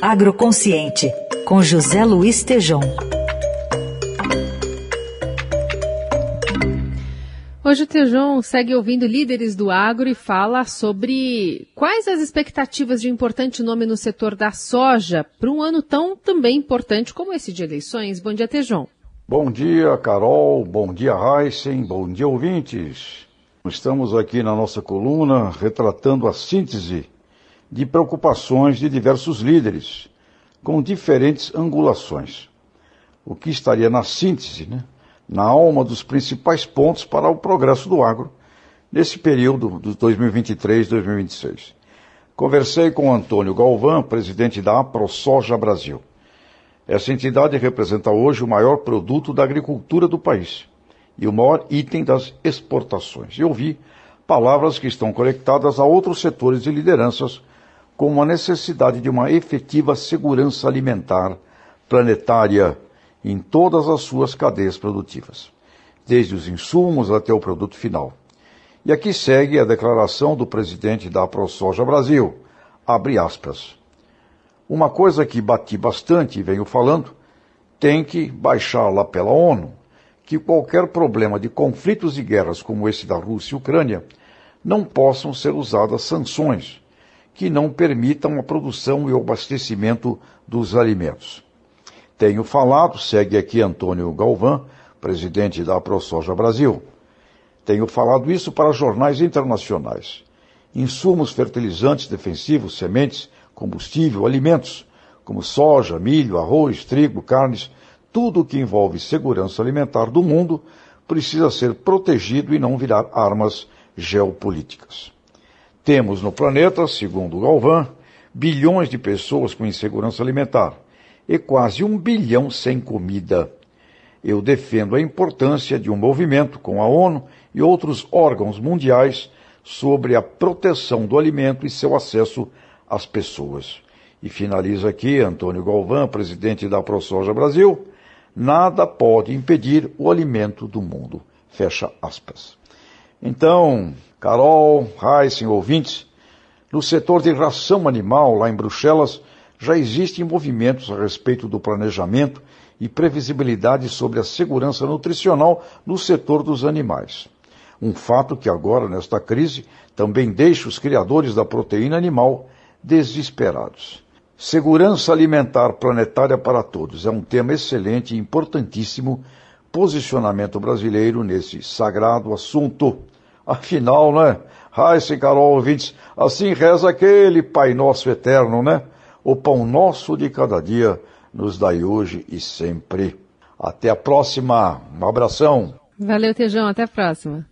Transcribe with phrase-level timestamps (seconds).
[0.00, 1.12] Agroconsciente,
[1.44, 2.80] com José Luiz Tejom.
[7.64, 13.10] Hoje o Tejon segue ouvindo líderes do agro e fala sobre quais as expectativas de
[13.10, 17.62] importante nome no setor da soja para um ano tão também importante como esse de
[17.62, 18.20] eleições.
[18.20, 18.86] Bom dia, Tejon.
[19.28, 20.64] Bom dia, Carol.
[20.64, 21.84] Bom dia, Heisen.
[21.84, 23.26] Bom dia, ouvintes.
[23.66, 27.08] Estamos aqui na nossa coluna retratando a síntese
[27.70, 30.08] de preocupações de diversos líderes,
[30.62, 32.48] com diferentes angulações.
[33.24, 34.84] O que estaria na síntese, né?
[35.28, 38.32] na alma dos principais pontos para o progresso do agro
[38.90, 41.74] nesse período de 2023-2026.
[42.34, 46.00] Conversei com Antônio Galvão, presidente da AproSoja Brasil.
[46.86, 50.66] Essa entidade representa hoje o maior produto da agricultura do país
[51.18, 53.34] e o maior item das exportações.
[53.34, 53.78] E ouvi
[54.26, 57.42] palavras que estão conectadas a outros setores e lideranças,
[57.98, 61.36] como a necessidade de uma efetiva segurança alimentar
[61.88, 62.78] planetária
[63.24, 65.50] em todas as suas cadeias produtivas,
[66.06, 68.12] desde os insumos até o produto final.
[68.86, 72.36] E aqui segue a declaração do presidente da ProSoja Brasil,
[72.86, 73.76] abre aspas.
[74.68, 77.16] Uma coisa que bati bastante e venho falando,
[77.80, 79.72] tem que baixar lá pela ONU
[80.24, 84.04] que qualquer problema de conflitos e guerras como esse da Rússia e Ucrânia
[84.64, 86.80] não possam ser usadas sanções
[87.38, 91.40] que não permitam a produção e o abastecimento dos alimentos.
[92.18, 94.66] Tenho falado, segue aqui Antônio Galvão,
[95.00, 96.82] presidente da ProSoja Brasil.
[97.64, 100.24] Tenho falado isso para jornais internacionais.
[100.74, 104.84] Insumos fertilizantes defensivos, sementes, combustível, alimentos,
[105.24, 107.70] como soja, milho, arroz, trigo, carnes,
[108.12, 110.60] tudo o que envolve segurança alimentar do mundo
[111.06, 115.16] precisa ser protegido e não virar armas geopolíticas.
[115.88, 117.88] Temos no planeta, segundo Galvão,
[118.34, 120.74] bilhões de pessoas com insegurança alimentar
[121.26, 123.50] e quase um bilhão sem comida.
[124.22, 129.30] Eu defendo a importância de um movimento com a ONU e outros órgãos mundiais
[129.64, 132.46] sobre a proteção do alimento e seu acesso
[132.86, 133.80] as pessoas.
[134.22, 137.88] E finaliza aqui Antônio Galvão, presidente da ProSoja Brasil,
[138.36, 141.22] nada pode impedir o alimento do mundo.
[141.48, 142.58] Fecha aspas.
[143.22, 146.06] Então, Carol, Heisen, ouvintes,
[146.72, 149.20] no setor de ração animal, lá em Bruxelas,
[149.58, 152.42] já existem movimentos a respeito do planejamento
[152.80, 157.28] e previsibilidade sobre a segurança nutricional no setor dos animais.
[157.80, 159.64] Um fato que agora, nesta crise,
[159.96, 162.48] também deixa os criadores da proteína animal
[162.82, 164.04] desesperados.
[164.36, 169.24] Segurança alimentar planetária para todos é um tema excelente e importantíssimo
[169.70, 172.98] posicionamento brasileiro nesse sagrado assunto.
[173.46, 174.36] Afinal, né?
[174.70, 178.82] Raíssa Carol ouvintes, assim reza aquele Pai Nosso Eterno, né?
[179.24, 181.00] O pão nosso de cada dia
[181.32, 183.18] nos dai hoje e sempre.
[183.58, 184.80] Até a próxima.
[184.98, 185.74] Um abração.
[185.98, 186.66] Valeu, Tejão.
[186.66, 187.44] Até a próxima.